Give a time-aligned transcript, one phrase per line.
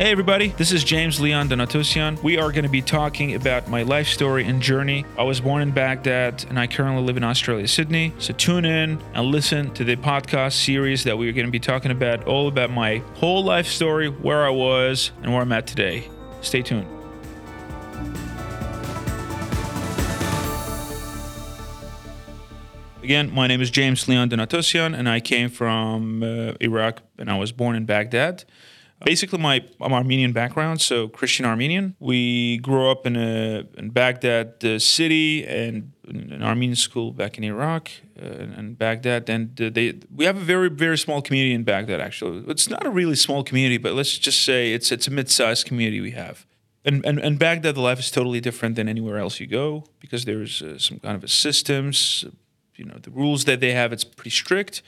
[0.00, 2.22] Hey, everybody, this is James Leon Donatosian.
[2.22, 5.04] We are going to be talking about my life story and journey.
[5.18, 8.14] I was born in Baghdad and I currently live in Australia, Sydney.
[8.18, 11.90] So tune in and listen to the podcast series that we're going to be talking
[11.90, 16.08] about, all about my whole life story, where I was, and where I'm at today.
[16.40, 16.88] Stay tuned.
[23.02, 27.36] Again, my name is James Leon Donatosian, and I came from uh, Iraq and I
[27.36, 28.44] was born in Baghdad.
[29.04, 31.96] Basically, my I'm Armenian background, so Christian Armenian.
[32.00, 37.44] We grew up in a in Baghdad the city and an Armenian school back in
[37.44, 41.64] Iraq uh, and Baghdad, and uh, they we have a very very small community in
[41.64, 42.00] Baghdad.
[42.00, 45.66] Actually, it's not a really small community, but let's just say it's it's a mid-sized
[45.66, 46.46] community we have.
[46.82, 50.24] And, and, and Baghdad, the life is totally different than anywhere else you go because
[50.24, 52.24] there's uh, some kind of a systems,
[52.74, 53.92] you know, the rules that they have.
[53.92, 54.82] It's pretty strict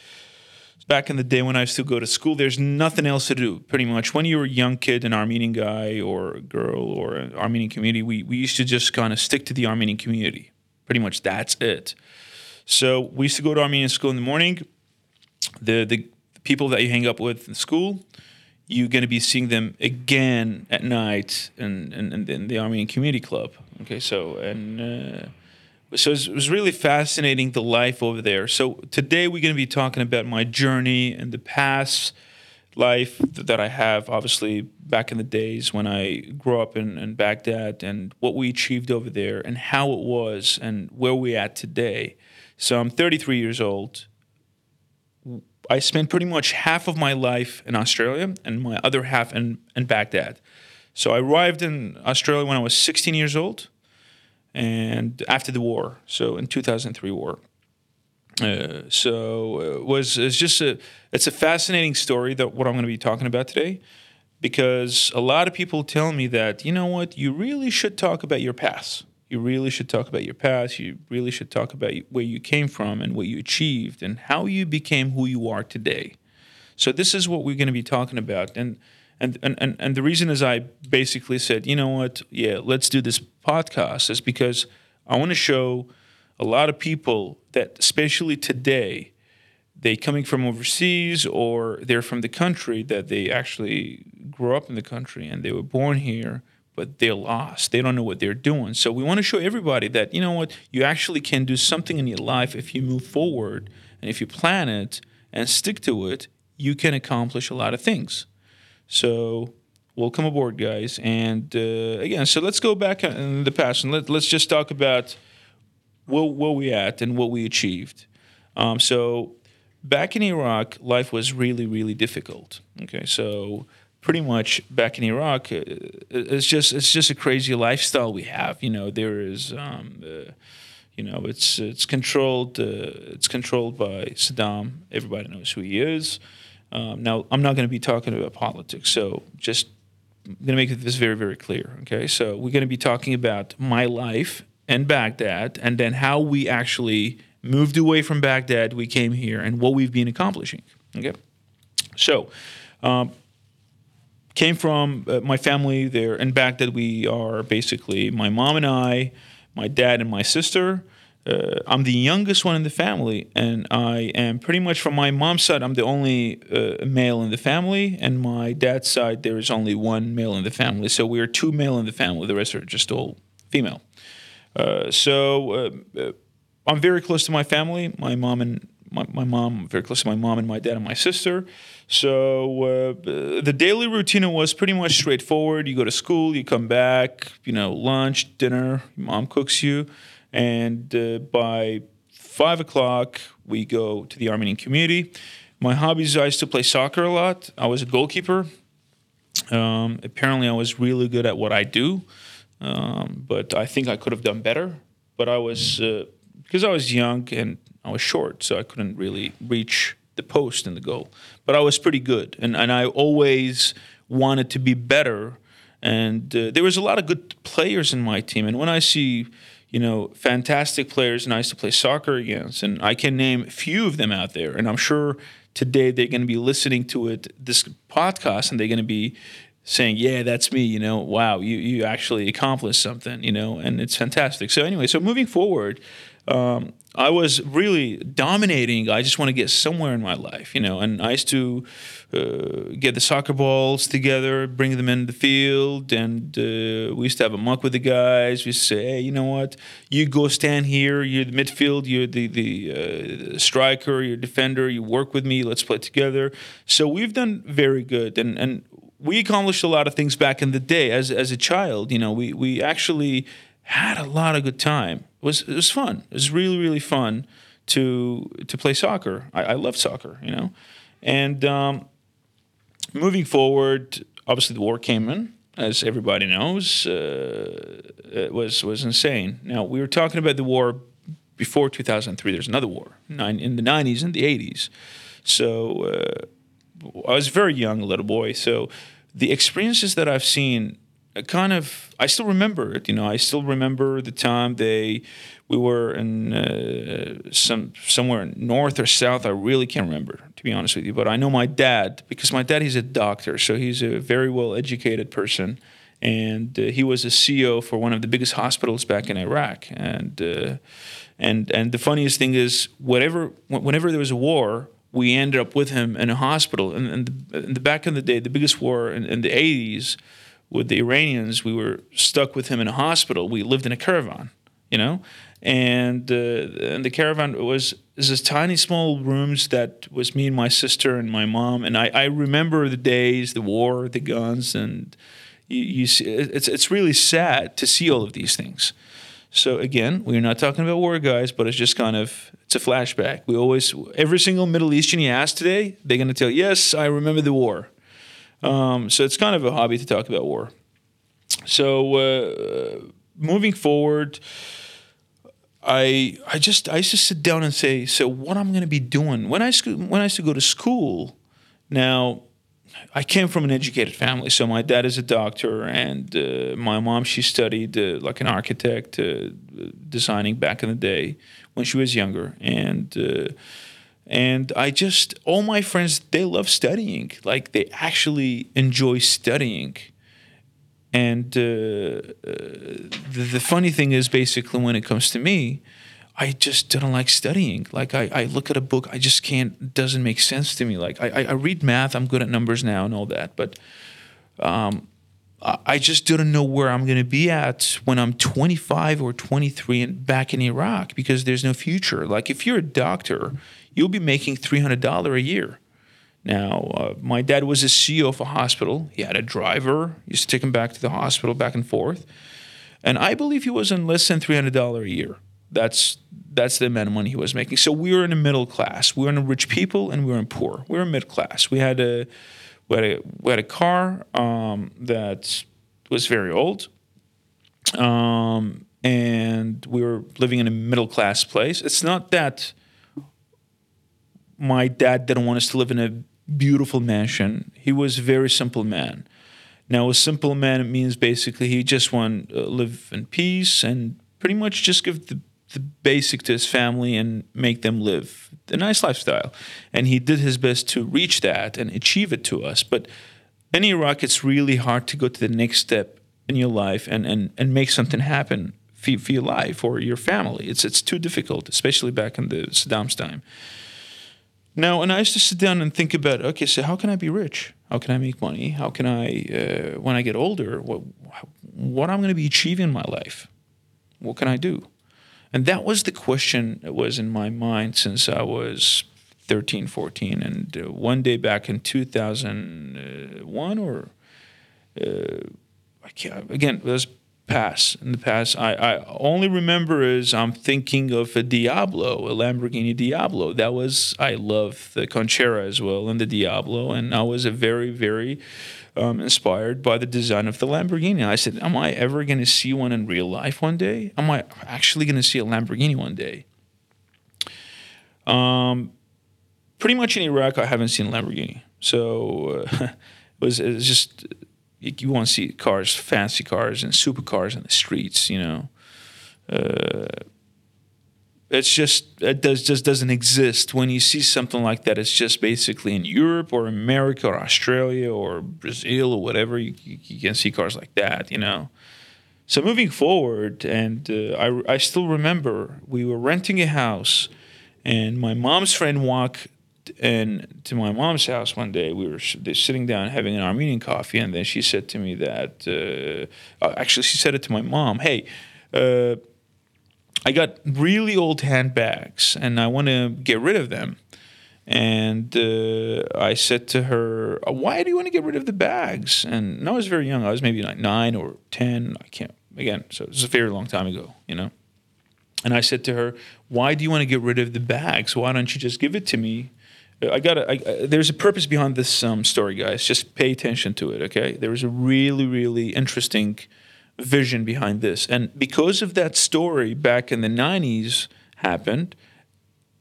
[0.88, 3.34] back in the day when I used to go to school, there's nothing else to
[3.34, 3.60] do.
[3.60, 7.14] Pretty much, when you were a young kid, an Armenian guy or a girl or
[7.14, 10.50] an Armenian community, we we used to just kind of stick to the Armenian community.
[10.86, 11.94] Pretty much, that's it.
[12.64, 14.66] So we used to go to Armenian school in the morning.
[15.60, 16.08] The the
[16.44, 18.00] people that you hang up with in school,
[18.66, 23.20] you're going to be seeing them again at night in, in, in the Armenian community
[23.20, 23.52] club.
[23.82, 24.80] Okay, so and.
[24.80, 25.28] Uh,
[25.94, 28.48] so it was really fascinating the life over there.
[28.48, 32.14] So today we're going to be talking about my journey and the past
[32.74, 37.14] life that I have, obviously back in the days when I grew up in, in
[37.14, 41.54] Baghdad and what we achieved over there and how it was and where we're at
[41.54, 42.16] today.
[42.56, 44.06] So I'm 33 years old.
[45.68, 49.58] I spent pretty much half of my life in Australia and my other half in,
[49.76, 50.40] in Baghdad.
[50.94, 53.68] So I arrived in Australia when I was 16 years old
[54.54, 57.38] and after the war, so in 2003 war.
[58.40, 60.78] Uh, so it uh, was it's just a
[61.12, 63.80] it's a fascinating story that what I'm going to be talking about today
[64.40, 67.16] because a lot of people tell me that you know what?
[67.16, 69.04] You really should talk about your past.
[69.28, 70.78] You really should talk about your past.
[70.78, 74.46] You really should talk about where you came from and what you achieved and how
[74.46, 76.16] you became who you are today.
[76.76, 78.78] So this is what we're going to be talking about and
[79.20, 83.00] and, and, and the reason is I basically said, you know what, yeah, let's do
[83.00, 84.66] this podcast is because
[85.06, 85.86] I want to show
[86.40, 89.12] a lot of people that, especially today,
[89.82, 94.74] they coming from overseas or they're from the country that they actually grew up in
[94.74, 96.42] the country and they were born here,
[96.74, 97.72] but they're lost.
[97.72, 98.74] They don't know what they're doing.
[98.74, 101.98] So we want to show everybody that, you know what, you actually can do something
[101.98, 103.70] in your life if you move forward
[104.00, 105.00] and if you plan it
[105.32, 108.26] and stick to it, you can accomplish a lot of things.
[108.92, 109.54] So
[109.96, 111.00] welcome aboard, guys.
[111.02, 114.70] And uh, again, so let's go back in the past and let, let's just talk
[114.70, 115.16] about
[116.04, 118.04] where, where we at and what we achieved.
[118.54, 119.36] Um, so
[119.82, 122.60] back in Iraq, life was really, really difficult.
[122.82, 123.64] Okay, so
[124.02, 125.64] pretty much back in Iraq, uh,
[126.10, 128.62] it's just it's just a crazy lifestyle we have.
[128.62, 129.54] You know, there is.
[129.54, 130.32] Um, uh,
[130.98, 132.60] you know, it's it's controlled.
[132.60, 134.72] Uh, it's controlled by Saddam.
[134.92, 136.20] Everybody knows who he is.
[136.72, 139.68] Um, now, I'm not going to be talking about politics, so just
[140.26, 141.78] I'm going to make this very, very clear.
[141.82, 146.18] Okay, so we're going to be talking about my life in Baghdad, and then how
[146.18, 150.62] we actually moved away from Baghdad, we came here, and what we've been accomplishing.
[150.96, 151.12] Okay,
[151.96, 152.30] so.
[152.82, 153.12] Um,
[154.34, 156.74] came from uh, my family there in Baghdad.
[156.74, 159.12] We are basically my mom and I,
[159.54, 160.82] my dad and my sister,
[161.24, 165.10] uh, I'm the youngest one in the family, and I am pretty much from my
[165.12, 165.62] mom's side.
[165.62, 169.74] I'm the only uh, male in the family, and my dad's side there is only
[169.74, 170.88] one male in the family.
[170.88, 172.26] So we are two male in the family.
[172.26, 173.18] The rest are just all
[173.50, 173.82] female.
[174.56, 176.12] Uh, so uh, uh,
[176.66, 177.94] I'm very close to my family.
[177.98, 180.84] My mom and my, my mom, very close to my mom and my dad and
[180.84, 181.46] my sister.
[181.86, 185.68] So uh, the daily routine was pretty much straightforward.
[185.68, 188.82] You go to school, you come back, you know, lunch, dinner.
[188.96, 189.86] Mom cooks you
[190.32, 191.82] and uh, by
[192.12, 195.12] five o'clock, we go to the Armenian community.
[195.60, 197.50] My hobbies, I used to play soccer a lot.
[197.56, 198.46] I was a goalkeeper.
[199.50, 202.02] Um, apparently, I was really good at what I do,
[202.60, 204.76] um, but I think I could have done better.
[205.16, 206.06] But I was, uh,
[206.42, 210.66] because I was young and I was short, so I couldn't really reach the post
[210.66, 211.08] and the goal.
[211.46, 213.74] But I was pretty good, and, and I always
[214.08, 215.38] wanted to be better.
[215.82, 218.46] And uh, there was a lot of good players in my team.
[218.46, 219.26] And when I see
[219.72, 222.62] you know, fantastic players nice to play soccer against.
[222.62, 224.52] And I can name a few of them out there.
[224.52, 225.16] And I'm sure
[225.54, 229.16] today they're going to be listening to it, this podcast, and they're going to be
[229.64, 233.80] saying, yeah, that's me, you know, wow, you, you actually accomplished something, you know, and
[233.80, 234.50] it's fantastic.
[234.50, 235.80] So anyway, so moving forward,
[236.28, 238.90] um, I was really dominating.
[238.90, 240.80] I just want to get somewhere in my life, you know.
[240.80, 241.64] And I used to
[242.12, 247.16] uh, get the soccer balls together, bring them in the field, and uh, we used
[247.18, 248.44] to have a muck with the guys.
[248.44, 249.56] We say, "Hey, you know what?
[249.90, 251.02] You go stand here.
[251.02, 251.86] You're the midfield.
[251.86, 254.02] You're the the uh, striker.
[254.02, 254.68] You're defender.
[254.68, 255.42] You work with me.
[255.44, 256.30] Let's play together."
[256.66, 258.64] So we've done very good, and and
[259.00, 261.90] we accomplished a lot of things back in the day as as a child.
[261.90, 263.26] You know, we we actually
[263.62, 265.04] had a lot of good time.
[265.22, 266.04] Was it was fun.
[266.10, 267.26] It was really really fun
[267.66, 269.30] to to play soccer.
[269.32, 270.50] I, I love soccer, you know,
[271.02, 271.86] and um,
[272.92, 276.86] moving forward, obviously the war came in, as everybody knows.
[276.86, 279.40] Uh, it was was insane.
[279.42, 280.80] Now we were talking about the war
[281.36, 282.32] before 2003.
[282.32, 284.68] There's another war nine, in the 90s and the 80s.
[285.24, 286.26] So uh,
[287.08, 288.32] I was very young, a little boy.
[288.32, 288.68] So
[289.14, 290.78] the experiences that I've seen
[291.20, 292.88] kind of I still remember it.
[292.88, 295.02] You know, I still remember the time they
[295.48, 299.26] we were in uh, some somewhere north or south.
[299.26, 300.94] I really can't remember to be honest with you.
[300.94, 304.30] But I know my dad because my dad he's a doctor, so he's a very
[304.30, 305.58] well educated person,
[306.00, 309.66] and uh, he was a CEO for one of the biggest hospitals back in Iraq.
[309.70, 310.56] And uh,
[311.18, 314.68] and and the funniest thing is, whatever whenever there was a war.
[314.94, 318.02] We ended up with him in a hospital, and, the, in the back in the
[318.02, 319.96] day, the biggest war in, in the '80s,
[320.52, 323.28] with the Iranians, we were stuck with him in a hospital.
[323.28, 324.30] We lived in a caravan,
[324.70, 325.02] you know,
[325.40, 330.36] and uh, and the caravan was is this tiny small rooms that was me and
[330.36, 331.64] my sister and my mom.
[331.64, 334.96] And I, I remember the days, the war, the guns, and
[335.48, 338.72] you, you see, it's it's really sad to see all of these things.
[339.30, 342.60] So again, we're not talking about war, guys, but it's just kind of it's a
[342.60, 343.22] flashback.
[343.26, 347.22] We always every single Middle Eastern you ask today, they're to tell, yes, I remember
[347.22, 347.68] the war.
[348.42, 350.50] Um, so it's kind of a hobby to talk about war.
[351.46, 352.80] So uh,
[353.16, 354.20] moving forward,
[355.62, 358.66] I I just I used to sit down and say, so what I'm going to
[358.66, 361.16] be doing when I when I used to go to school.
[361.70, 362.24] Now,
[362.94, 366.80] I came from an educated family, so my dad is a doctor, and uh, my
[366.80, 369.30] mom she studied uh, like an architect, uh,
[369.88, 371.16] designing back in the day
[371.54, 373.28] when she was younger, and uh,
[374.06, 377.12] and I just, all my friends, they love studying.
[377.24, 379.76] Like they actually enjoy studying.
[380.92, 382.02] And uh, uh,
[383.10, 385.62] the, the, funny thing is, basically, when it comes to me,
[386.18, 387.66] I just don't like studying.
[387.72, 390.76] Like I, I look at a book, I just can't, doesn't make sense to me.
[390.76, 393.36] Like I, I read math, I'm good at numbers now and all that.
[393.36, 393.58] But
[394.38, 394.88] um,
[395.40, 399.82] I just didn't know where I'm going to be at when I'm 25 or 23
[399.82, 402.06] and back in Iraq because there's no future.
[402.06, 403.32] Like if you're a doctor,
[403.74, 405.58] you'll be making $300 a year.
[406.24, 408.90] Now, uh, my dad was a CEO of a hospital.
[408.92, 412.06] He had a driver, used to take him back to the hospital, back and forth.
[412.84, 415.16] And I believe he was in less than $300 a year.
[415.50, 415.98] That's
[416.34, 417.58] that's the amount of money he was making.
[417.58, 418.96] So we were in the middle class.
[418.96, 420.64] We were in rich people and we were in poor.
[420.66, 421.50] We were mid class.
[421.50, 422.06] We had a
[422.68, 425.44] we had a, we had a car um, that
[425.90, 426.68] was very old.
[427.76, 431.60] Um, and we were living in a middle class place.
[431.60, 432.54] It's not that
[434.42, 436.02] my dad didn't want us to live in a
[436.36, 437.52] beautiful mansion.
[437.54, 439.06] He was a very simple man.
[439.68, 444.34] Now, a simple man means basically he just want to live in peace and pretty
[444.34, 445.20] much just give the,
[445.52, 449.32] the basic to his family and make them live a nice lifestyle.
[449.72, 452.64] And he did his best to reach that and achieve it to us.
[452.64, 452.88] But
[453.54, 457.06] in Iraq, it's really hard to go to the next step in your life and,
[457.06, 460.48] and, and make something happen for, for your life or your family.
[460.48, 463.22] It's, it's too difficult, especially back in the Saddam's time.
[464.54, 466.96] Now, and I used to sit down and think about, okay, so how can I
[466.96, 467.54] be rich?
[467.70, 468.50] How can I make money?
[468.50, 470.82] How can I, uh, when I get older, what,
[471.54, 473.28] what I'm going to be achieving in my life?
[473.98, 474.68] What can I do?
[475.32, 478.84] And that was the question that was in my mind since I was
[479.22, 480.22] 13, 14.
[480.22, 483.88] And uh, one day back in 2001 or,
[484.78, 485.20] uh,
[485.82, 486.86] I can't, again, it was
[487.26, 487.76] past.
[487.76, 492.76] In the past I, I only remember is i'm thinking of a diablo a lamborghini
[492.76, 493.32] diablo.
[493.32, 497.30] That was i love the conchera as well and the diablo and i was a
[497.30, 498.18] very very
[498.74, 501.06] um, inspired by the design of the lamborghini.
[501.06, 503.92] I said am i ever going to see one in real life one day?
[503.96, 506.26] Am i actually going to see a lamborghini one day?
[508.06, 508.72] Um,
[509.60, 511.42] pretty much in iraq i haven't seen lamborghini.
[511.60, 512.74] So uh, it
[513.20, 514.06] was, it was just
[514.62, 518.08] you, want to see cars, fancy cars, and supercars in the streets.
[518.08, 518.48] You know,
[519.28, 519.86] uh,
[521.30, 523.54] it's just it does just doesn't exist.
[523.54, 527.92] When you see something like that, it's just basically in Europe or America or Australia
[527.92, 529.38] or Brazil or whatever.
[529.38, 531.10] You, you, can see cars like that.
[531.10, 531.50] You know.
[532.26, 537.08] So moving forward, and uh, I, I still remember we were renting a house,
[537.64, 539.26] and my mom's friend walked
[539.78, 541.72] in to my mom's house one day.
[541.72, 545.46] We were sitting down having an Armenian coffee, and then she said to me that
[545.46, 548.06] uh, uh, actually she said it to my mom, "Hey."
[548.52, 548.96] Uh,
[550.04, 553.76] I got really old handbags and I want to get rid of them.
[554.46, 558.32] And uh, I said to her, Why do you want to get rid of the
[558.32, 559.04] bags?
[559.04, 560.04] And I was very young.
[560.04, 561.76] I was maybe like nine or 10.
[561.80, 564.32] I can't, again, so it's a very long time ago, you know.
[565.24, 565.94] And I said to her,
[566.28, 567.94] "Why do you want to get rid of the bags?
[567.94, 569.30] Why don't you just give it to me?"
[569.90, 570.66] I got to.
[570.66, 572.64] There's a purpose behind this um, story, guys.
[572.64, 574.12] Just pay attention to it, okay?
[574.12, 576.18] There is a really, really interesting
[576.78, 581.74] vision behind this, and because of that story back in the '90s happened,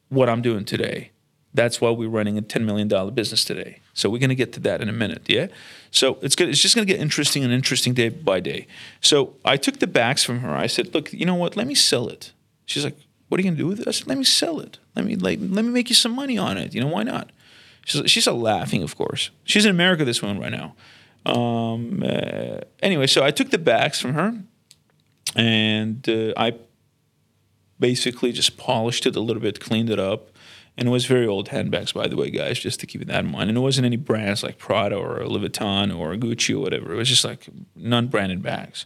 [0.10, 1.12] what I'm doing today.
[1.54, 3.82] That's why we're running a $10 million business today.
[3.94, 5.48] So we're going to get to that in a minute, yeah?
[5.92, 6.48] So it's good.
[6.48, 8.68] It's just going to get interesting and interesting day by day.
[9.02, 10.56] So I took the bags from her.
[10.56, 11.58] I said, "Look, you know what?
[11.58, 12.32] Let me sell it."
[12.66, 12.98] She's like,
[13.32, 14.78] "What are you to do with it?" I said, "Let me sell it.
[14.94, 16.76] Let me like let me make you some money on it.
[16.76, 17.32] You know why not?"
[17.86, 19.32] She's she's laughing, of course.
[19.46, 20.76] She's in America this one right now.
[21.26, 24.36] Um, uh, anyway, so I took the bags from her,
[25.36, 26.56] and uh, I
[27.80, 30.30] basically just polished it a little bit, cleaned it up,
[30.78, 33.32] and it was very old handbags, by the way, guys, just to keep that in
[33.32, 33.50] mind.
[33.50, 36.94] And it wasn't any brands like Prada or Louis Vuitton or Gucci or whatever.
[36.94, 38.86] It was just like non-branded bags.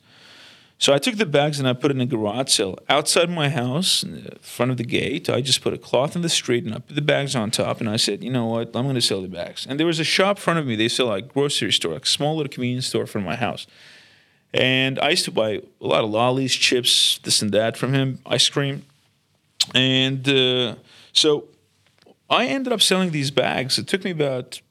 [0.77, 3.47] So I took the bags and I put it in a garage sale outside my
[3.49, 5.29] house, in front of the gate.
[5.29, 7.79] I just put a cloth in the street and I put the bags on top.
[7.79, 8.75] And I said, you know what?
[8.75, 9.65] I'm going to sell the bags.
[9.65, 10.75] And there was a shop in front of me.
[10.75, 13.67] They sell like grocery store, like small little convenience store from my house.
[14.53, 18.19] And I used to buy a lot of lollies, chips, this and that from him,
[18.25, 18.85] ice cream.
[19.73, 20.75] And uh,
[21.13, 21.45] so
[22.29, 23.77] I ended up selling these bags.
[23.77, 24.61] It took me about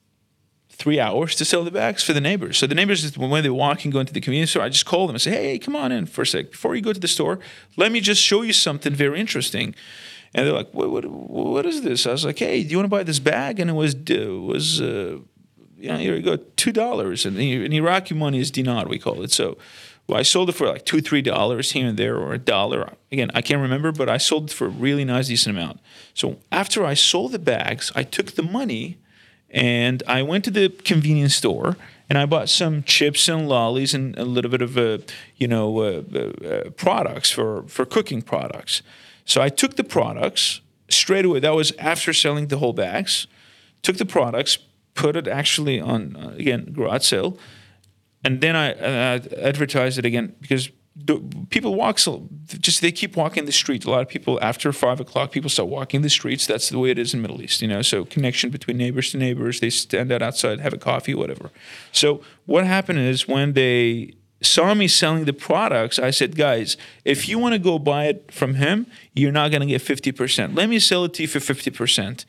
[0.85, 2.59] three hours to sell the bags for the neighbors.
[2.59, 5.07] So the neighbors, when they walk and go into the convenience store, I just call
[5.07, 6.50] them and say, "Hey, come on in for a sec.
[6.50, 7.38] Before you go to the store,
[7.79, 9.75] let me just show you something very interesting."
[10.35, 10.91] And they're like, "What?
[10.91, 13.61] What, what is this?" I was like, "Hey, do you want to buy this bag?"
[13.61, 14.83] And it was it was.
[14.83, 15.21] Uh,
[15.79, 19.23] you know, here you go, two dollars, and in Iraqi money is dinar, we call
[19.23, 19.31] it.
[19.33, 19.59] So,
[20.07, 22.95] well, I sold it for like two, three dollars here and there, or a dollar.
[23.12, 25.81] Again, I can't remember, but I sold it for a really nice, decent amount.
[26.14, 28.99] So after I sold the bags, I took the money
[29.55, 31.77] and I went to the convenience store
[32.09, 34.99] and I bought some chips and lollies and a little bit of uh,
[35.37, 38.83] you know uh, uh, uh, products for for cooking products.
[39.25, 41.39] So I took the products straight away.
[41.41, 43.27] That was after selling the whole bags.
[43.83, 44.59] Took the products,
[44.95, 47.39] put it actually on uh, again garage sale,
[48.25, 50.69] and then I advertised it again because
[51.51, 55.01] people walk so just they keep walking the street a lot of people after five
[55.01, 56.47] o'clock people start walking the streets.
[56.47, 57.83] That's the way it is in middle east you know?
[57.83, 59.61] So connection between neighbors to neighbors.
[59.61, 61.51] They stand out outside have a coffee whatever.
[61.91, 67.31] So what happened is when they saw me selling the products i said guys if
[67.31, 70.69] you want to go buy it from him you're not going to get 50% let
[70.69, 72.27] me sell it to you for 50%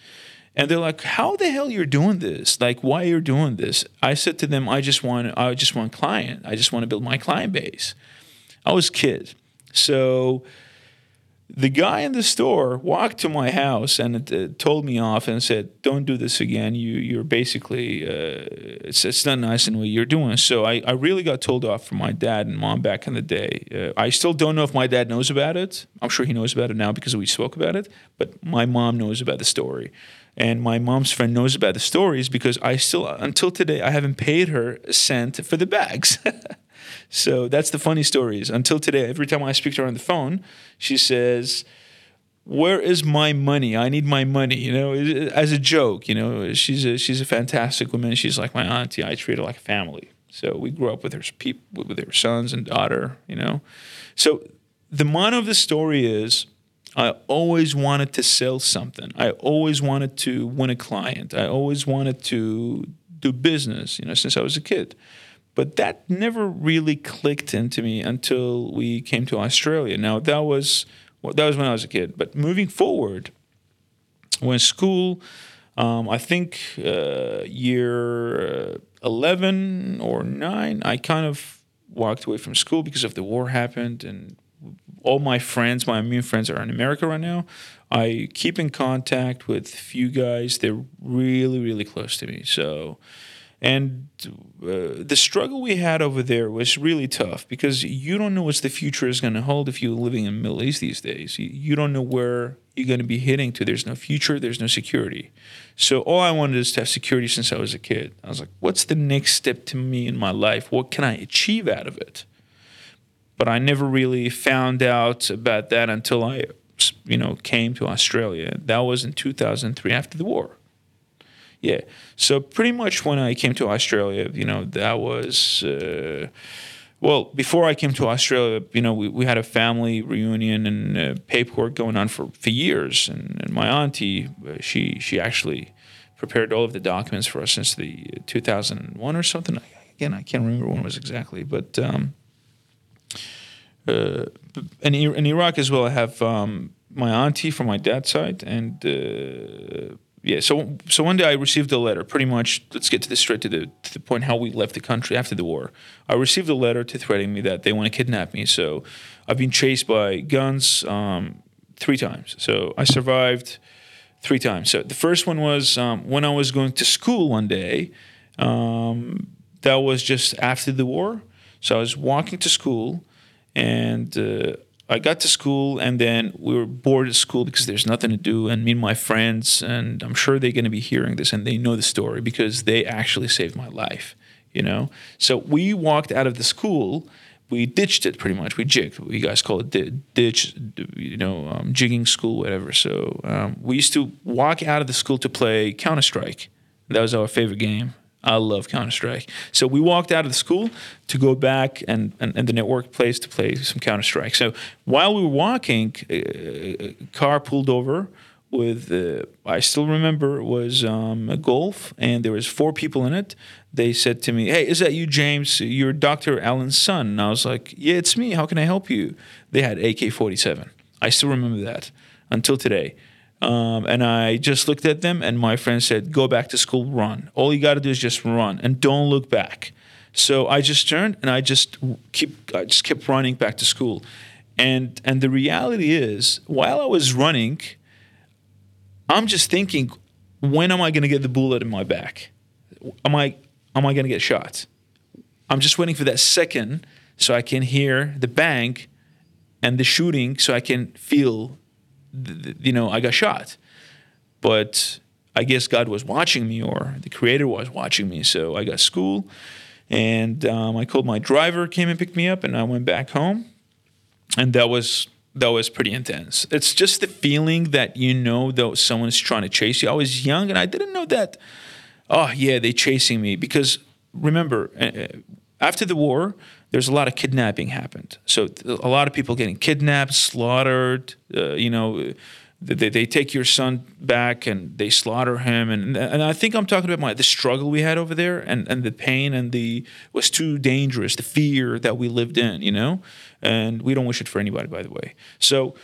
[0.56, 2.62] and they're like how the hell you're doing this?
[2.62, 3.84] Like why you're doing this?
[4.02, 6.44] I said to them i just want i just want client.
[6.46, 7.96] I just want to build my client base
[8.66, 9.36] I was a kid.
[9.74, 10.44] So
[11.50, 15.42] the guy in the store walked to my house and uh, told me off and
[15.42, 16.74] said, "Don't do this again.
[16.74, 18.48] You you're basically uh,
[18.86, 21.86] it's it's not nice in what you're doing." So I, I really got told off
[21.86, 23.66] from my dad and mom back in the day.
[23.74, 25.86] Uh, I still don't know if my dad knows about it.
[26.02, 27.92] I'm sure he knows about it now because we spoke about it.
[28.18, 29.92] But my mom knows about the story,
[30.36, 34.16] and my mom's friend knows about the stories because I still until today I haven't
[34.16, 36.18] paid her a cent for the bags.
[37.10, 38.50] So that's the funny stories.
[38.50, 40.44] Until today, every time I speak to her on the phone,
[40.78, 41.66] she says,
[42.44, 43.76] "Where is my money?
[43.76, 46.08] I need my money." You know, as a joke.
[46.08, 48.16] You know, she's a she's a fantastic woman.
[48.16, 49.04] She's like my auntie.
[49.04, 50.10] I treat her like a family.
[50.30, 51.22] So we grew up with her
[51.74, 53.18] with her sons and daughter.
[53.28, 53.62] You know,
[54.16, 54.42] so
[54.92, 56.48] the mono of the story is.
[56.98, 59.12] I always wanted to sell something.
[59.18, 61.34] I always wanted to win a client.
[61.34, 62.86] I always wanted to
[63.20, 64.96] do business, you know, since I was a kid.
[65.56, 69.98] But that never really clicked into me until we came to Australia.
[69.98, 70.86] Now that was
[71.22, 72.18] well, that was when I was a kid.
[72.18, 73.32] But moving forward,
[74.42, 75.22] when school,
[75.78, 82.54] um, I think uh, year uh, eleven or nine, I kind of walked away from
[82.54, 84.36] school because of the war happened, and
[85.04, 87.46] all my friends, my immune friends, are in America right now.
[87.90, 90.58] I keep in contact with a few guys.
[90.58, 92.44] They're really, really close to me.
[92.44, 92.98] So
[93.62, 94.10] and
[94.62, 98.58] uh, the struggle we had over there was really tough because you don't know what
[98.58, 101.40] the future is going to hold if you're living in the Middle East these days.
[101.40, 103.66] You, you don't know where you're going to be heading to.
[103.66, 105.32] There's no future, there's no security.
[105.76, 108.14] So all I wanted is to have security since I was a kid.
[108.24, 110.72] I was like, what's the next step to me in my life?
[110.72, 112.26] What can I achieve out of it?
[113.38, 116.46] but I never really found out about that until I,
[117.04, 118.58] you know, came to Australia.
[118.64, 120.55] That was in 2003 after the war.
[121.66, 121.82] Yeah.
[122.16, 125.64] So pretty much when I came to Australia, you know, that was.
[125.64, 126.28] Uh,
[127.02, 130.98] well, before I came to Australia, you know, we, we had a family reunion and
[130.98, 133.10] uh, paperwork going on for, for years.
[133.10, 135.74] And, and my auntie, uh, she she actually
[136.18, 139.58] prepared all of the documents for us since the 2001 or something.
[139.96, 142.14] Again, I can't remember when it was exactly, but um,
[143.88, 144.26] uh,
[144.82, 148.86] in, in Iraq as well, I have um, my auntie from my dad's side, and
[148.86, 149.96] uh,
[150.26, 150.40] yeah.
[150.40, 152.04] So so one day I received a letter.
[152.04, 154.74] Pretty much, let's get to this straight to the to the point how we left
[154.74, 155.72] the country after the war.
[156.10, 158.46] I received a letter to threaten me that they want to kidnap me.
[158.46, 158.84] So
[159.28, 161.44] I've been chased by guns um,
[161.76, 162.36] three times.
[162.40, 163.60] So I survived
[164.22, 164.72] three times.
[164.72, 167.92] So the first one was um, when I was going to school one day.
[168.40, 169.28] Um,
[169.62, 171.22] that was just after the war.
[171.62, 173.04] So I was walking to school,
[173.56, 174.56] and uh,
[174.88, 178.18] I got to school, and then we were bored at school because there's nothing to
[178.18, 178.50] do.
[178.50, 181.46] And me and my friends, and I'm sure they're going to be hearing this, and
[181.46, 184.16] they know the story because they actually saved my life.
[184.54, 187.10] You know, so we walked out of the school.
[187.50, 188.58] We ditched it pretty much.
[188.58, 189.00] We jigged.
[189.12, 190.56] You guys call it ditch,
[190.96, 192.72] you know, um, jigging school, whatever.
[192.72, 196.50] So um, we used to walk out of the school to play Counter Strike.
[196.88, 197.96] That was our favorite game.
[198.26, 199.30] I love Counter Strike.
[199.52, 200.70] So we walked out of the school
[201.08, 204.36] to go back and, and, and the network place to play some Counter Strike.
[204.36, 204.54] So
[204.86, 208.10] while we were walking, a car pulled over
[208.52, 213.06] with uh, I still remember it was um, a Golf, and there was four people
[213.06, 213.36] in it.
[213.74, 215.60] They said to me, "Hey, is that you, James?
[215.60, 216.40] You're Dr.
[216.40, 218.32] Allen's son." And I was like, "Yeah, it's me.
[218.32, 219.16] How can I help you?"
[219.52, 220.70] They had AK-47.
[221.02, 221.92] I still remember that
[222.32, 222.96] until today.
[223.42, 226.86] Um, and I just looked at them, and my friend said, "Go back to school,
[226.86, 227.30] run.
[227.36, 229.74] All you got to do is just run, and don't look back."
[230.14, 231.78] So I just turned, and I just
[232.14, 234.04] keep, I just kept running back to school,
[234.58, 237.60] and and the reality is, while I was running,
[239.10, 239.92] I'm just thinking,
[240.40, 242.32] when am I going to get the bullet in my back?
[243.04, 243.36] Am I
[243.76, 244.66] am I going to get shot?
[245.50, 246.88] I'm just waiting for that second
[247.18, 248.78] so I can hear the bang
[249.62, 251.58] and the shooting, so I can feel
[252.60, 253.58] you know, I got shot.
[254.42, 255.00] But
[255.36, 258.24] I guess God was watching me, or the Creator was watching me.
[258.24, 259.28] So I got school,
[259.90, 263.10] and um, I called my driver, came and picked me up, and I went back
[263.12, 263.46] home,
[264.38, 266.48] and that was that was pretty intense.
[266.50, 269.90] It's just the feeling that you know that someone's trying to chase you.
[269.90, 271.38] I was young, and I didn't know that.
[272.10, 273.80] Oh yeah, they're chasing me because
[274.14, 274.72] remember
[275.60, 276.36] after the war,
[276.72, 278.18] there's a lot of kidnapping happened.
[278.26, 281.16] So a lot of people getting kidnapped, slaughtered.
[281.36, 282.14] Uh, you know,
[282.62, 285.70] they, they take your son back and they slaughter him.
[285.70, 288.68] And and I think I'm talking about my the struggle we had over there and
[288.68, 292.62] and the pain and the was too dangerous, the fear that we lived in.
[292.62, 293.02] You know,
[293.42, 295.16] and we don't wish it for anybody, by the way.
[295.40, 295.76] So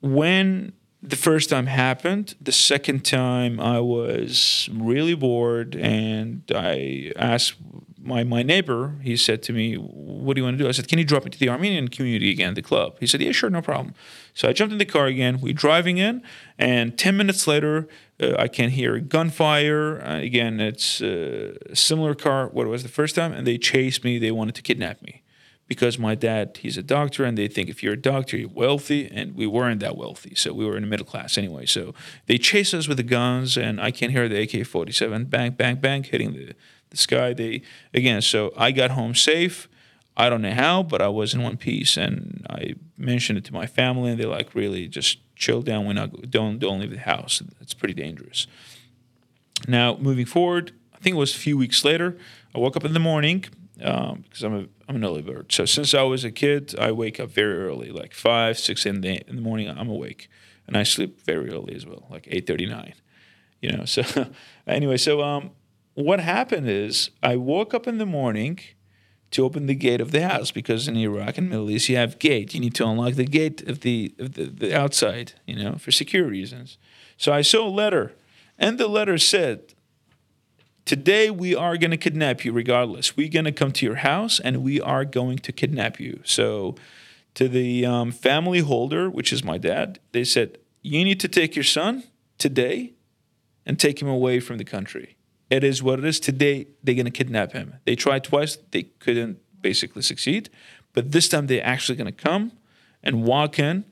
[0.00, 2.34] when the first time happened.
[2.40, 7.54] The second time I was really bored and I asked
[8.02, 10.68] my, my neighbor, he said to me, What do you want to do?
[10.68, 12.96] I said, Can you drop me to the Armenian community again, the club?
[13.00, 13.94] He said, Yeah, sure, no problem.
[14.34, 15.40] So I jumped in the car again.
[15.40, 16.22] We're driving in,
[16.58, 17.88] and 10 minutes later,
[18.20, 20.00] uh, I can hear gunfire.
[20.02, 23.58] Uh, again, it's uh, a similar car, what it was the first time, and they
[23.58, 24.18] chased me.
[24.18, 25.22] They wanted to kidnap me
[25.70, 29.08] because my dad, he's a doctor, and they think if you're a doctor, you're wealthy,
[29.08, 30.34] and we weren't that wealthy.
[30.34, 31.64] So we were in the middle class anyway.
[31.64, 31.94] So
[32.26, 35.76] they chased us with the guns, and I can hear the AK 47 bang, bang,
[35.76, 36.54] bang hitting the
[36.90, 37.62] this guy, they
[37.94, 38.22] again.
[38.22, 39.68] So I got home safe.
[40.16, 43.54] I don't know how, but I was in one piece, and I mentioned it to
[43.54, 45.86] my family, and they're like, "Really, just chill down.
[45.86, 47.42] When I don't don't leave the house.
[47.60, 48.46] It's pretty dangerous."
[49.68, 52.16] Now, moving forward, I think it was a few weeks later.
[52.54, 53.44] I woke up in the morning
[53.82, 55.52] um, because I'm a I'm an early bird.
[55.52, 59.00] So since I was a kid, I wake up very early, like five, six in
[59.00, 59.68] the in the morning.
[59.68, 60.28] I'm awake,
[60.66, 62.94] and I sleep very early as well, like eight thirty nine.
[63.60, 63.84] You know.
[63.84, 64.02] So
[64.66, 65.50] anyway, so um,
[66.04, 68.60] what happened is I woke up in the morning
[69.30, 72.18] to open the gate of the house because in Iraq and Middle East you have
[72.18, 72.54] gate.
[72.54, 75.90] You need to unlock the gate of the of the, the outside, you know, for
[75.90, 76.78] security reasons.
[77.16, 78.14] So I saw a letter,
[78.58, 79.74] and the letter said,
[80.84, 83.16] Today we are going to kidnap you regardless.
[83.16, 86.20] We're going to come to your house and we are going to kidnap you.
[86.24, 86.74] So,
[87.34, 91.54] to the um, family holder, which is my dad, they said, You need to take
[91.54, 92.02] your son
[92.38, 92.94] today
[93.64, 95.16] and take him away from the country
[95.50, 96.20] it is what it is.
[96.20, 97.74] Today, they're going to kidnap him.
[97.84, 100.48] They tried twice, they couldn't basically succeed.
[100.92, 102.52] But this time, they're actually going to come
[103.02, 103.84] and walk in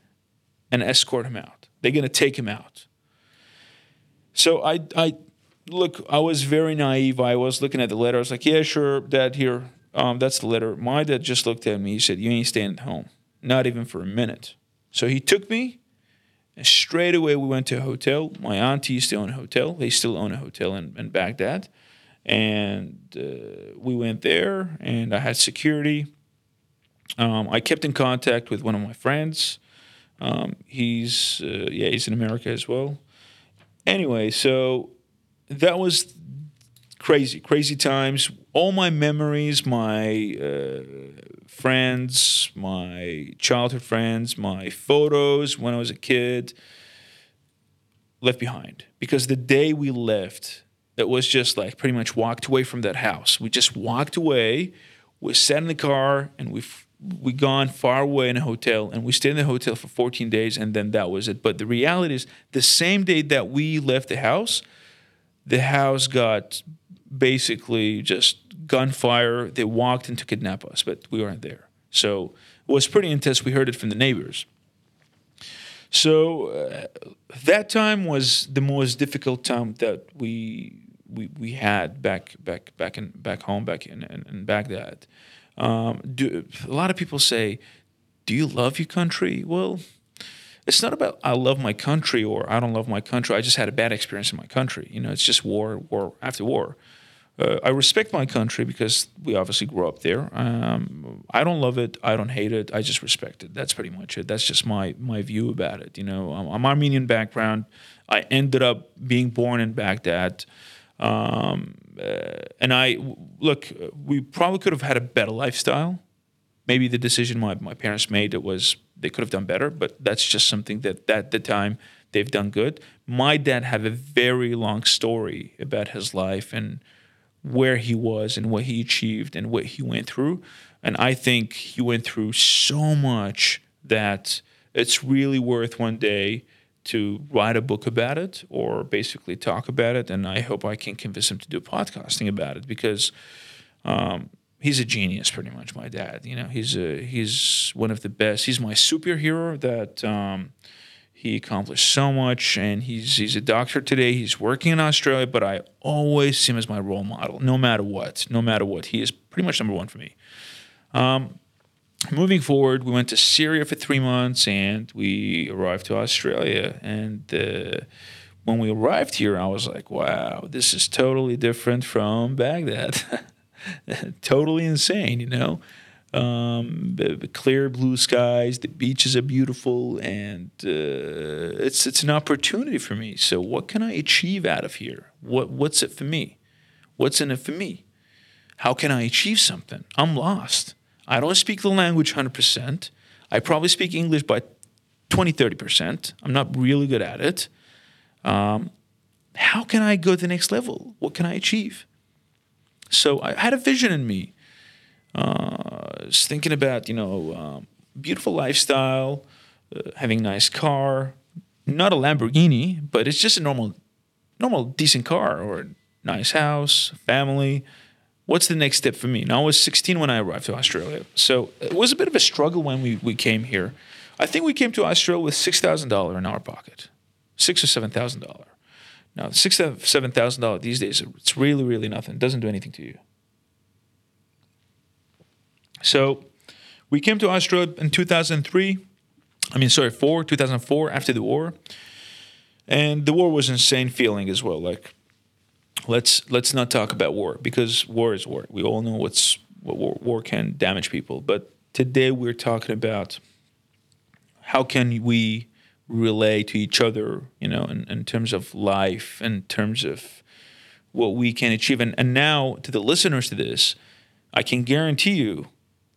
[0.70, 1.68] and escort him out.
[1.80, 2.86] They're going to take him out.
[4.32, 5.14] So I, I
[5.68, 7.20] look, I was very naive.
[7.20, 8.18] I was looking at the letter.
[8.18, 9.70] I was like, yeah, sure, Dad, here.
[9.94, 10.76] Um, that's the letter.
[10.76, 11.94] My dad just looked at me.
[11.94, 13.06] He said, "You ain't staying at home,
[13.42, 14.54] not even for a minute."
[14.90, 15.77] So he took me,
[16.58, 18.32] and straight away we went to a hotel.
[18.40, 19.74] My auntie used to own a hotel.
[19.74, 21.68] They still own a hotel in, in Baghdad,
[22.26, 24.76] and uh, we went there.
[24.80, 26.08] And I had security.
[27.16, 29.60] Um, I kept in contact with one of my friends.
[30.20, 32.98] Um, he's uh, yeah, he's in America as well.
[33.86, 34.90] Anyway, so
[35.48, 36.12] that was
[37.08, 38.30] crazy, crazy times.
[38.52, 40.82] All my memories, my uh,
[41.46, 46.52] friends, my childhood friends, my photos when I was a kid,
[48.20, 48.84] left behind.
[48.98, 50.64] Because the day we left,
[50.98, 53.40] it was just like pretty much walked away from that house.
[53.40, 54.74] We just walked away.
[55.18, 56.62] We sat in the car and we
[57.22, 60.28] we gone far away in a hotel and we stayed in the hotel for 14
[60.28, 61.42] days and then that was it.
[61.42, 64.60] But the reality is the same day that we left the house,
[65.46, 66.60] the house got
[67.16, 69.50] basically just gunfire.
[69.50, 71.68] They walked in to kidnap us, but we weren't there.
[71.90, 72.34] So
[72.66, 73.44] it was pretty intense.
[73.44, 74.46] We heard it from the neighbors.
[75.90, 76.86] So uh,
[77.44, 82.98] that time was the most difficult time that we we, we had back back back
[82.98, 85.06] in back home back in in, in Baghdad.
[85.56, 87.58] Um, do, a lot of people say,
[88.26, 89.80] "Do you love your country?" Well,
[90.66, 93.34] it's not about I love my country or I don't love my country.
[93.34, 94.88] I just had a bad experience in my country.
[94.90, 96.76] You know, it's just war, war after war.
[97.38, 100.28] Uh, I respect my country because we obviously grew up there.
[100.32, 101.96] Um, I don't love it.
[102.02, 102.74] I don't hate it.
[102.74, 103.54] I just respect it.
[103.54, 104.26] That's pretty much it.
[104.26, 105.96] That's just my my view about it.
[105.96, 107.66] You know, I'm, I'm Armenian background.
[108.08, 110.46] I ended up being born in Baghdad.
[110.98, 112.98] Um, uh, and I
[113.38, 113.72] look,
[114.04, 116.00] we probably could have had a better lifestyle.
[116.66, 119.96] Maybe the decision my, my parents made it was they could have done better, but
[120.00, 121.78] that's just something that, at the time
[122.12, 122.80] they've done good.
[123.06, 126.80] My dad had a very long story about his life and
[127.50, 130.42] where he was and what he achieved and what he went through.
[130.82, 134.42] And I think he went through so much that
[134.74, 136.44] it's really worth one day
[136.84, 140.10] to write a book about it or basically talk about it.
[140.10, 143.12] And I hope I can convince him to do podcasting about it because
[143.84, 144.30] um,
[144.60, 145.74] he's a genius, pretty much.
[145.74, 148.46] My dad, you know, he's a, he's one of the best.
[148.46, 150.04] He's my superhero that.
[150.04, 150.52] Um,
[151.20, 154.12] he accomplished so much, and he's he's a doctor today.
[154.12, 157.82] He's working in Australia, but I always see him as my role model, no matter
[157.82, 158.28] what.
[158.30, 160.14] No matter what, he is pretty much number one for me.
[160.94, 161.40] Um,
[162.12, 166.78] moving forward, we went to Syria for three months and we arrived to Australia.
[166.82, 167.84] And uh,
[168.44, 173.02] when we arrived here, I was like, wow, this is totally different from Baghdad.
[174.22, 175.58] totally insane, you know?
[176.14, 176.96] Um,
[177.34, 183.16] clear blue skies, the beaches are beautiful, and uh, it's it's an opportunity for me.
[183.16, 185.12] So, what can I achieve out of here?
[185.20, 186.38] What what's it for me?
[186.96, 187.84] What's in it for me?
[188.58, 189.84] How can I achieve something?
[189.96, 190.74] I'm lost.
[191.06, 192.90] I don't speak the language 100%.
[193.30, 194.42] I probably speak English by
[195.10, 196.12] 20, 30%.
[196.22, 197.48] I'm not really good at it.
[198.24, 198.70] Um,
[199.36, 200.96] how can I go to the next level?
[200.98, 201.86] What can I achieve?
[202.90, 204.34] So I had a vision in me.
[205.14, 207.66] Uh, Was thinking about, you know, um,
[208.00, 209.24] beautiful lifestyle,
[209.74, 211.14] uh, having a nice car,
[211.66, 213.74] not a Lamborghini, but it's just a normal,
[214.40, 215.66] normal, decent car or
[216.04, 217.64] nice house, family,
[218.28, 219.24] what's the next step for me?
[219.24, 221.04] Now, I was 16 when I arrived to Australia.
[221.14, 223.72] So it was a bit of a struggle when we, we came here.
[224.20, 226.88] I think we came to Australia with $6,000 in our pocket,
[227.36, 228.44] six or $7,000.
[229.16, 232.16] Now, six or $7,000 these days, it's really, really nothing.
[232.16, 232.98] It doesn't do anything to you.
[235.82, 236.24] So
[236.90, 238.78] we came to Australia in 2003.
[239.52, 241.54] I mean, sorry, four, 2004, after the war.
[242.66, 244.60] And the war was insane feeling as well.
[244.60, 244.94] Like
[245.86, 248.44] let's let's not talk about war because war is war.
[248.50, 251.20] We all know what's what war, war can damage people.
[251.20, 253.18] But today we're talking about
[254.42, 255.48] how can we
[255.88, 260.22] relate to each other, you know, in, in terms of life, in terms of
[260.92, 261.80] what we can achieve.
[261.80, 263.74] And, and now to the listeners to this,
[264.34, 265.46] I can guarantee you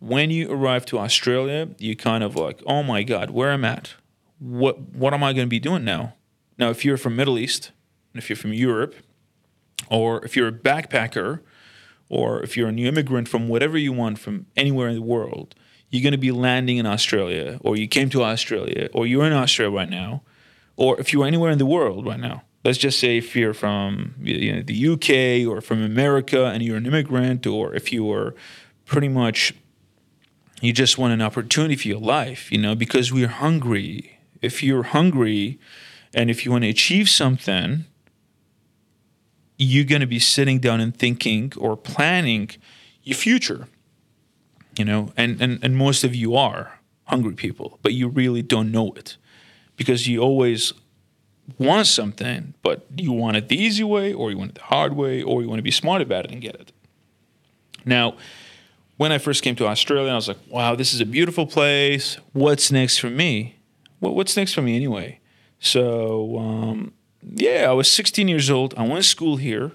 [0.01, 3.65] when you arrive to Australia, you kind of like, oh my God, where am I'm
[3.65, 3.93] at.
[4.39, 6.15] What what am I going to be doing now?
[6.57, 7.71] Now, if you're from Middle East,
[8.15, 8.95] if you're from Europe,
[9.89, 11.41] or if you're a backpacker,
[12.09, 15.53] or if you're a new immigrant from whatever you want from anywhere in the world,
[15.91, 19.33] you're going to be landing in Australia, or you came to Australia, or you're in
[19.33, 20.23] Australia right now,
[20.77, 22.41] or if you're anywhere in the world right now.
[22.65, 26.77] Let's just say if you're from you know, the UK or from America and you're
[26.77, 28.33] an immigrant, or if you are
[28.85, 29.53] pretty much
[30.61, 34.19] you just want an opportunity for your life, you know, because we're hungry.
[34.41, 35.59] If you're hungry
[36.13, 37.85] and if you want to achieve something,
[39.57, 42.49] you're going to be sitting down and thinking or planning
[43.03, 43.67] your future.
[44.77, 48.71] you know, and, and, and most of you are hungry people, but you really don't
[48.71, 49.17] know it
[49.75, 50.73] because you always
[51.57, 54.95] want something, but you want it the easy way, or you want it the hard
[54.95, 56.71] way, or you want to be smart about it and get it.
[57.83, 58.15] Now,
[59.01, 62.17] when I first came to Australia, I was like, wow, this is a beautiful place.
[62.33, 63.55] What's next for me?
[63.97, 65.19] What's next for me anyway?
[65.57, 68.75] So, um, yeah, I was 16 years old.
[68.77, 69.71] I went to school here,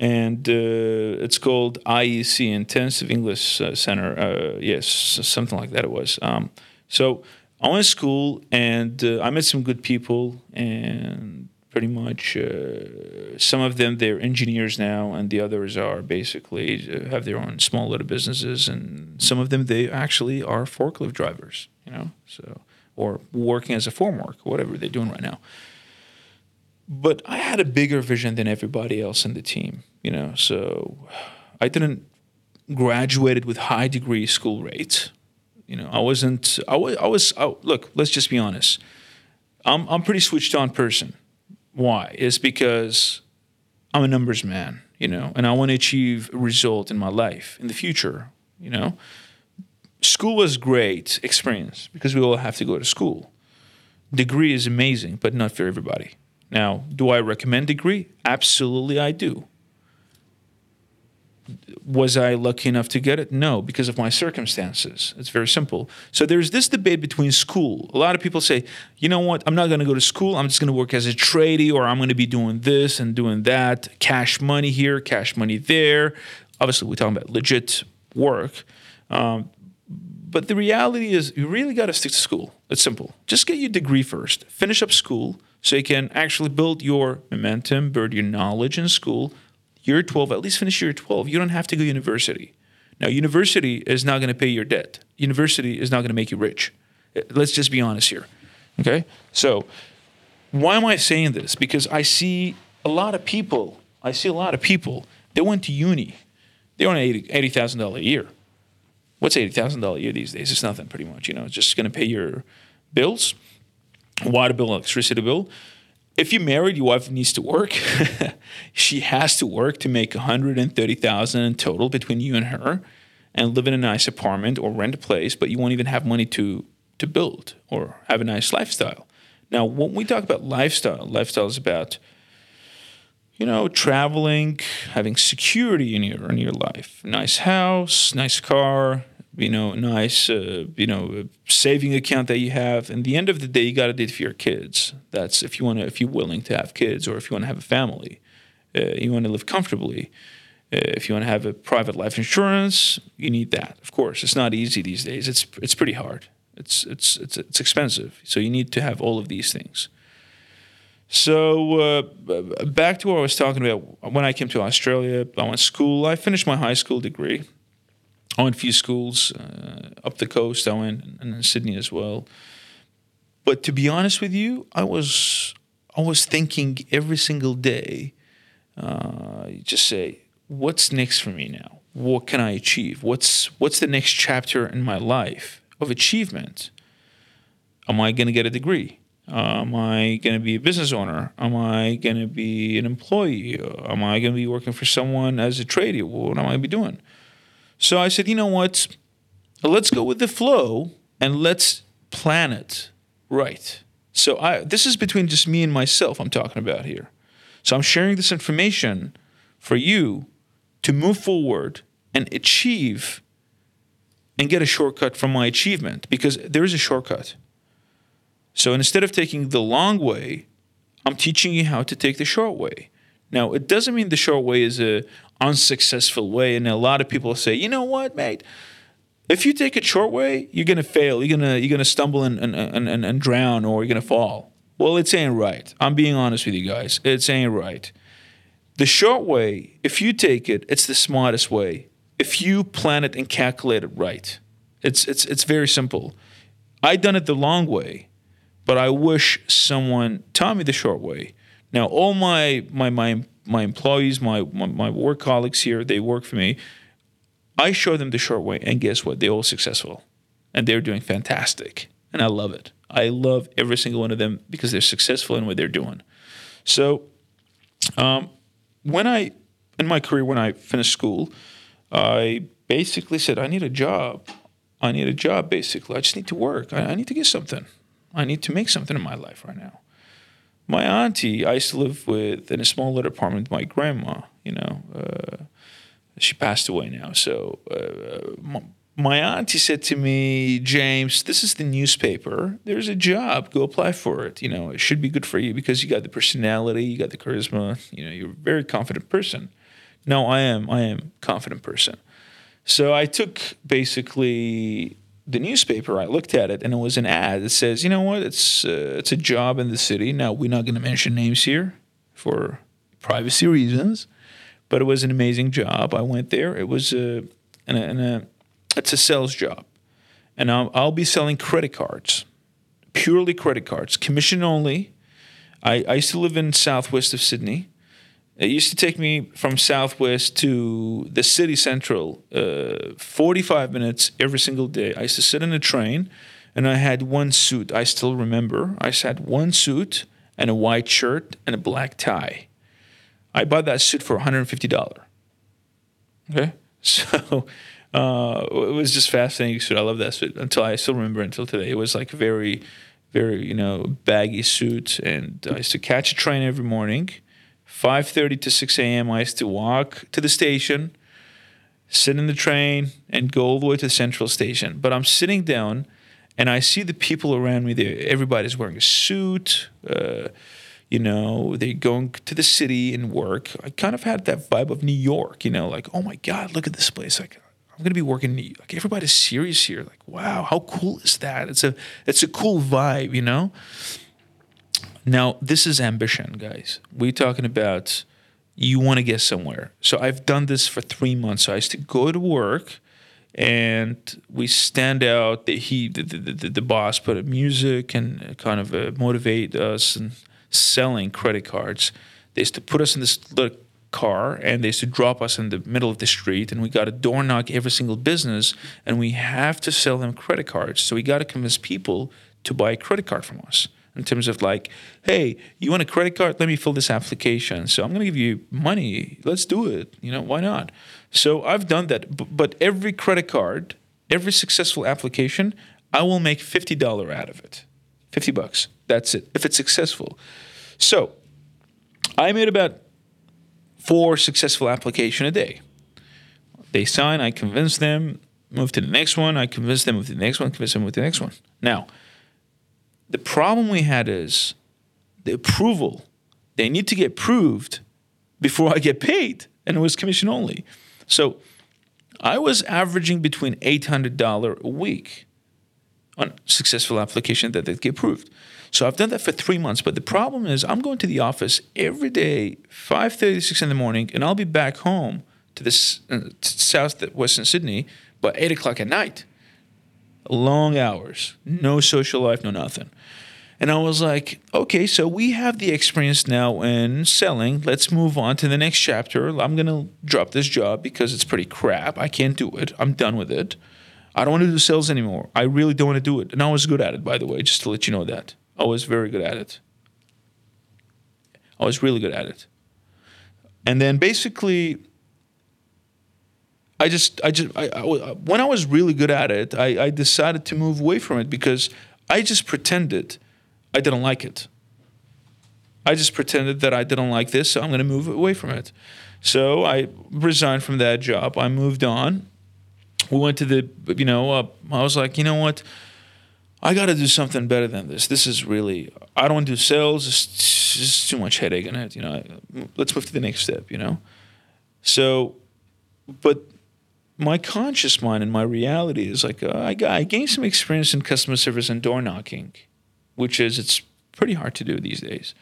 [0.00, 4.18] and uh, it's called IEC, Intensive English uh, Center.
[4.18, 6.18] Uh, yes, something like that it was.
[6.22, 6.48] Um,
[6.88, 7.22] so,
[7.60, 13.36] I went to school and uh, I met some good people, and pretty much uh,
[13.36, 17.58] some of them they're engineers now, and the others are basically uh, have their own
[17.58, 22.60] small little businesses, and some of them they actually are forklift drivers, you know, so
[22.94, 25.40] or working as a formwork, whatever they're doing right now.
[26.88, 30.96] But I had a bigger vision than everybody else in the team, you know, so
[31.60, 32.06] I didn't
[32.72, 35.10] graduated with high degree school rates
[35.66, 36.58] you know, I wasn't.
[36.68, 36.96] I was.
[36.96, 37.32] I was.
[37.62, 38.82] Look, let's just be honest.
[39.64, 39.88] I'm.
[39.88, 41.14] I'm pretty switched on person.
[41.74, 42.14] Why?
[42.18, 43.20] Is because
[43.92, 44.82] I'm a numbers man.
[44.98, 48.30] You know, and I want to achieve a result in my life in the future.
[48.60, 48.96] You know,
[50.00, 53.32] school was great experience because we all have to go to school.
[54.14, 56.12] Degree is amazing, but not for everybody.
[56.50, 58.08] Now, do I recommend degree?
[58.24, 59.48] Absolutely, I do
[61.84, 63.30] was I lucky enough to get it?
[63.30, 65.14] No, because of my circumstances.
[65.18, 65.90] It's very simple.
[66.10, 67.90] So there's this debate between school.
[67.92, 68.64] A lot of people say,
[68.98, 70.36] you know what, I'm not going to go to school.
[70.36, 72.98] I'm just going to work as a tradie or I'm going to be doing this
[72.98, 73.88] and doing that.
[73.98, 76.14] Cash money here, cash money there.
[76.60, 78.64] Obviously, we're talking about legit work.
[79.10, 79.50] Um,
[79.86, 82.54] but the reality is, you really got to stick to school.
[82.70, 83.14] It's simple.
[83.26, 87.92] Just get your degree first, finish up school so you can actually build your momentum,
[87.92, 89.32] build your knowledge in school
[89.84, 91.28] year 12, at least finish year 12.
[91.28, 92.54] You don't have to go to university.
[93.00, 95.00] Now, university is not going to pay your debt.
[95.16, 96.72] University is not going to make you rich.
[97.16, 98.26] Uh, let's just be honest here.
[98.80, 99.04] Okay?
[99.32, 99.64] So,
[100.50, 101.54] why am I saying this?
[101.54, 105.64] Because I see a lot of people, I see a lot of people, they went
[105.64, 106.16] to uni.
[106.76, 108.28] They earn $80,000 a year.
[109.18, 110.50] What's $80,000 a year these days?
[110.50, 111.28] It's nothing pretty much.
[111.28, 112.44] You know, it's just going to pay your
[112.92, 113.34] bills,
[114.24, 115.48] water bill, electricity bill
[116.16, 117.72] if you're married, your wife needs to work.
[118.72, 122.82] she has to work to make 130,000 in total between you and her
[123.34, 126.06] and live in a nice apartment or rent a place, but you won't even have
[126.06, 126.64] money to
[126.98, 129.08] to build or have a nice lifestyle.
[129.50, 131.98] Now, when we talk about lifestyle, lifestyle is about
[133.36, 134.60] you know, traveling,
[134.92, 137.02] having security in your in your life.
[137.04, 139.04] Nice house, nice car,
[139.36, 142.90] you know, nice, uh, you know, saving account that you have.
[142.90, 144.94] And the end of the day, you got to do it for your kids.
[145.10, 147.42] That's if you want to, if you're willing to have kids, or if you want
[147.44, 148.20] to have a family,
[148.76, 150.10] uh, you want to live comfortably.
[150.72, 153.78] Uh, if you want to have a private life insurance, you need that.
[153.82, 155.28] Of course, it's not easy these days.
[155.28, 156.28] It's it's pretty hard.
[156.56, 158.20] It's it's it's it's expensive.
[158.24, 159.88] So you need to have all of these things.
[161.08, 162.02] So uh,
[162.64, 164.12] back to what I was talking about.
[164.12, 166.06] When I came to Australia, I went to school.
[166.06, 167.44] I finished my high school degree.
[168.36, 170.66] I went a few schools uh, up the coast.
[170.66, 172.26] I went and in Sydney as well.
[173.44, 175.54] But to be honest with you, I was
[175.96, 178.14] I was thinking every single day.
[178.76, 180.18] Uh, just say,
[180.48, 181.80] what's next for me now?
[181.92, 183.02] What can I achieve?
[183.02, 186.70] What's what's the next chapter in my life of achievement?
[187.88, 188.98] Am I going to get a degree?
[189.30, 191.32] Uh, am I going to be a business owner?
[191.38, 193.58] Am I going to be an employee?
[193.58, 196.04] Am I going to be working for someone as a trader?
[196.04, 196.98] What am I going to be doing?
[197.84, 198.88] So I said, you know what?
[199.62, 202.90] Let's go with the flow and let's plan it
[203.28, 203.82] right.
[204.10, 207.10] So I this is between just me and myself I'm talking about here.
[207.62, 209.14] So I'm sharing this information
[209.58, 210.26] for you
[210.80, 211.82] to move forward
[212.14, 213.22] and achieve
[214.38, 217.36] and get a shortcut from my achievement because there is a shortcut.
[218.54, 220.46] So instead of taking the long way,
[221.04, 222.88] I'm teaching you how to take the short way.
[223.34, 225.02] Now, it doesn't mean the short way is a
[225.40, 226.54] unsuccessful way.
[226.54, 228.44] And a lot of people say, you know what, mate?
[229.28, 231.22] If you take a short way, you're gonna fail.
[231.22, 234.52] You're gonna you're gonna stumble and and, and, and drown, or you're gonna fall.
[234.78, 235.74] Well, it's ain't right.
[235.80, 237.00] I'm being honest with you guys.
[237.04, 237.90] It's ain't right.
[238.76, 241.88] The short way, if you take it, it's the smartest way.
[242.18, 244.38] If you plan it and calculate it right,
[244.82, 246.14] it's it's it's very simple.
[246.82, 248.08] I done it the long way,
[248.64, 251.33] but I wish someone taught me the short way.
[251.74, 256.36] Now, all my my my my employees, my, my, work colleagues here, they work for
[256.36, 256.56] me.
[257.58, 259.20] I show them the short way, and guess what?
[259.20, 260.02] They're all successful,
[260.54, 262.72] and they're doing fantastic, and I love it.
[262.88, 266.00] I love every single one of them because they're successful in what they're doing.
[266.64, 267.02] So,
[267.98, 268.30] um,
[268.84, 269.32] when I
[269.78, 271.32] in my career when I finished school,
[271.90, 274.28] I basically said, I need a job.
[274.80, 275.96] I need a job, basically.
[275.96, 276.72] I just need to work.
[276.72, 277.66] I, I need to get something.
[278.14, 279.80] I need to make something in my life right now.
[280.66, 284.22] My auntie, I used to live with in a small little apartment with my grandma,
[284.44, 284.82] you know.
[284.94, 285.44] Uh,
[286.18, 287.12] she passed away now.
[287.12, 288.62] So uh, my,
[288.96, 292.58] my auntie said to me, James, this is the newspaper.
[292.64, 293.52] There's a job.
[293.52, 294.40] Go apply for it.
[294.40, 297.10] You know, it should be good for you because you got the personality, you got
[297.10, 297.78] the charisma.
[297.90, 299.50] You know, you're a very confident person.
[300.06, 300.70] No, I am.
[300.70, 301.96] I am a confident person.
[302.64, 304.96] So I took basically
[305.26, 305.98] the newspaper.
[305.98, 308.22] I looked at it, and it was an ad that says, "You know what?
[308.22, 311.44] It's uh, it's a job in the city." Now we're not going to mention names
[311.44, 311.74] here
[312.12, 312.60] for
[313.00, 314.06] privacy reasons,
[314.68, 315.94] but it was an amazing job.
[315.94, 316.56] I went there.
[316.56, 317.24] It was a,
[317.66, 318.26] an, an, a
[318.76, 319.64] it's a sales job,
[320.36, 322.24] and I'll, I'll be selling credit cards,
[322.92, 324.92] purely credit cards, commission only.
[325.62, 327.68] I, I used to live in southwest of Sydney.
[328.36, 334.40] It used to take me from Southwest to the city central uh, 45 minutes every
[334.40, 334.92] single day.
[334.94, 336.10] I used to sit in a train
[336.54, 337.72] and I had one suit.
[337.72, 338.76] I still remember.
[338.80, 340.04] I had one suit
[340.36, 342.48] and a white shirt and a black tie.
[343.32, 344.92] I bought that suit for $150.
[346.30, 346.52] Okay?
[346.86, 347.46] So
[347.94, 349.78] uh, it was just fascinating suit.
[349.78, 351.70] I love that suit until I still remember until today.
[351.70, 352.62] It was like very,
[353.12, 354.98] very, you know, baggy suit.
[354.98, 357.08] And I used to catch a train every morning
[357.84, 359.10] 5:30 to 6 a.m.
[359.10, 360.96] I used to walk to the station,
[361.88, 364.78] sit in the train, and go all the way to the central station.
[364.80, 365.86] But I'm sitting down,
[366.38, 367.96] and I see the people around me there.
[368.00, 369.68] Everybody's wearing a suit.
[369.86, 370.28] Uh,
[370.90, 373.50] you know, they're going to the city and work.
[373.62, 375.44] I kind of had that vibe of New York.
[375.44, 377.20] You know, like oh my God, look at this place.
[377.20, 377.38] Like
[377.76, 378.34] I'm gonna be working.
[378.34, 379.82] Like everybody's serious here.
[379.82, 381.50] Like wow, how cool is that?
[381.50, 381.74] It's a
[382.06, 383.12] it's a cool vibe.
[383.12, 383.52] You know.
[385.06, 386.80] Now, this is ambition, guys.
[386.92, 388.04] We're talking about
[388.56, 389.72] you want to get somewhere.
[389.80, 391.44] So I've done this for three months.
[391.44, 392.80] So I used to go to work
[393.34, 395.46] and we stand out.
[395.46, 399.96] The, he, the, the, the, the boss put music and kind of uh, motivate us
[399.96, 400.12] and
[400.50, 401.92] selling credit cards.
[402.34, 403.58] They used to put us in this little
[403.90, 406.68] car and they used to drop us in the middle of the street and we
[406.68, 408.54] got to door knock every single business
[408.86, 410.80] and we have to sell them credit cards.
[410.80, 412.10] So we got to convince people
[412.44, 414.70] to buy a credit card from us in terms of like,
[415.02, 416.36] hey, you want a credit card?
[416.40, 417.66] Let me fill this application.
[417.66, 419.18] So I'm going to give you money.
[419.24, 419.94] Let's do it.
[420.00, 420.72] You know, why not?
[421.10, 422.36] So I've done that.
[422.36, 423.76] But every credit card,
[424.10, 425.54] every successful application,
[425.92, 427.64] I will make $50 out of it.
[428.12, 428.68] 50 bucks.
[428.86, 429.28] That's it.
[429.34, 430.18] If it's successful.
[430.78, 431.12] So
[432.18, 432.78] I made about
[433.78, 435.60] four successful application a day.
[436.72, 440.18] They sign, I convince them, move to the next one, I convince them, to the
[440.18, 441.32] next one, convince them, to the next one.
[441.62, 441.86] Now,
[443.08, 444.54] the problem we had is
[445.24, 446.04] the approval.
[446.56, 447.80] They need to get proved
[448.40, 450.64] before I get paid, and it was commission only.
[451.06, 451.36] So
[452.20, 455.26] I was averaging between $800 a week
[456.16, 458.30] on successful application that they get approved.
[458.70, 459.82] So I've done that for three months.
[459.82, 463.74] But the problem is I'm going to the office every day, 5.30 6 in the
[463.74, 465.22] morning, and I'll be back home
[465.54, 467.86] to this uh, south western Sydney
[468.20, 469.24] by 8 o'clock at night
[470.30, 472.90] long hours, no social life, no nothing.
[473.64, 477.62] And I was like, okay, so we have the experience now in selling.
[477.62, 479.28] Let's move on to the next chapter.
[479.40, 481.96] I'm going to drop this job because it's pretty crap.
[481.96, 482.74] I can't do it.
[482.78, 483.56] I'm done with it.
[484.14, 485.30] I don't want to do sales anymore.
[485.34, 486.30] I really don't want to do it.
[486.30, 488.34] And I was good at it, by the way, just to let you know that.
[488.58, 489.60] I was very good at it.
[491.58, 492.46] I was really good at it.
[493.64, 494.76] And then basically,
[496.78, 499.88] I just, I just, I, I, when I was really good at it, I, I
[499.88, 501.70] decided to move away from it because
[502.10, 503.16] I just pretended
[503.74, 504.48] I didn't like it.
[505.84, 508.50] I just pretended that I didn't like this, so I'm going to move away from
[508.50, 508.72] it.
[509.20, 511.36] So I resigned from that job.
[511.36, 512.28] I moved on.
[513.10, 515.62] We went to the, you know, uh, I was like, you know what?
[516.62, 518.06] I got to do something better than this.
[518.06, 520.06] This is really, I don't do sales.
[520.06, 521.94] It's just too much headache in it.
[521.94, 522.22] You know,
[522.76, 523.98] let's move to the next step, you know?
[524.80, 525.36] So,
[526.22, 526.42] but
[527.18, 531.02] my conscious mind and my reality is like uh, I, I gained some experience in
[531.02, 532.54] customer service and door knocking,
[533.14, 533.80] which is it's
[534.12, 535.34] pretty hard to do these days.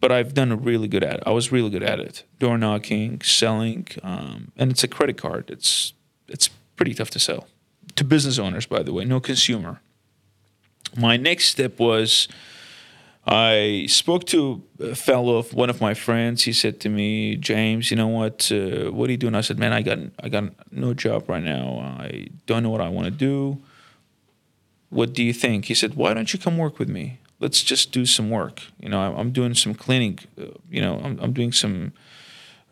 [0.00, 1.22] But I've done a really good at it.
[1.26, 2.22] I was really good at it.
[2.38, 5.50] Door knocking, selling, um, and it's a credit card.
[5.50, 5.92] It's
[6.28, 7.46] it's pretty tough to sell
[7.98, 9.80] to business owners, by the way, no consumer.
[10.96, 12.28] My next step was
[13.26, 16.44] I spoke to a fellow, one of my friends.
[16.44, 18.50] He said to me, "James, you know what?
[18.50, 21.42] Uh, what are you doing?" I said, "Man, I got I got no job right
[21.42, 21.64] now.
[22.00, 23.58] I don't know what I want to do.
[24.90, 27.18] What do you think?" He said, "Why don't you come work with me?
[27.40, 28.62] Let's just do some work.
[28.80, 30.18] You know, I'm doing some cleaning.
[30.40, 31.92] Uh, you know, I'm, I'm doing some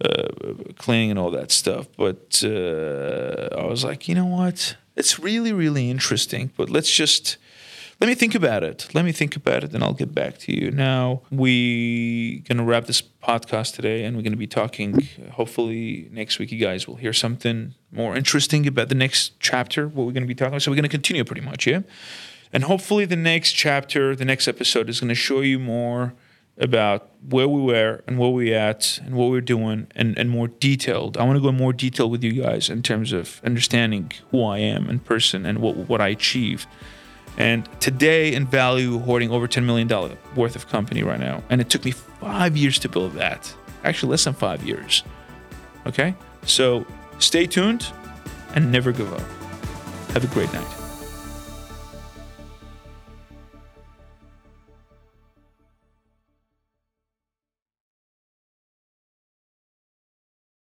[0.04, 0.28] uh,
[0.76, 1.86] cleaning and all that stuff.
[1.96, 4.76] But uh, I was like, you know what?
[4.96, 6.50] It's really, really interesting.
[6.56, 7.36] But let's just
[8.00, 8.88] let me think about it.
[8.94, 10.70] Let me think about it, and I'll get back to you.
[10.70, 15.08] Now we're gonna wrap this podcast today, and we're gonna be talking.
[15.32, 19.88] Hopefully next week, you guys will hear something more interesting about the next chapter.
[19.88, 20.62] What we're gonna be talking about.
[20.62, 21.80] So we're gonna continue pretty much, yeah.
[22.52, 26.14] And hopefully the next chapter, the next episode, is gonna show you more
[26.58, 30.48] about where we were and where we at and what we're doing and, and more
[30.48, 31.16] detailed.
[31.18, 34.42] I want to go in more detail with you guys in terms of understanding who
[34.42, 36.66] I am in person and what what I achieve.
[37.36, 39.88] And today in value, hoarding over $10 million
[40.34, 41.42] worth of company right now.
[41.50, 43.54] And it took me five years to build that.
[43.84, 45.02] Actually, less than five years.
[45.86, 46.14] Okay?
[46.44, 46.86] So
[47.18, 47.86] stay tuned
[48.54, 49.20] and never give up.
[50.12, 50.85] Have a great night.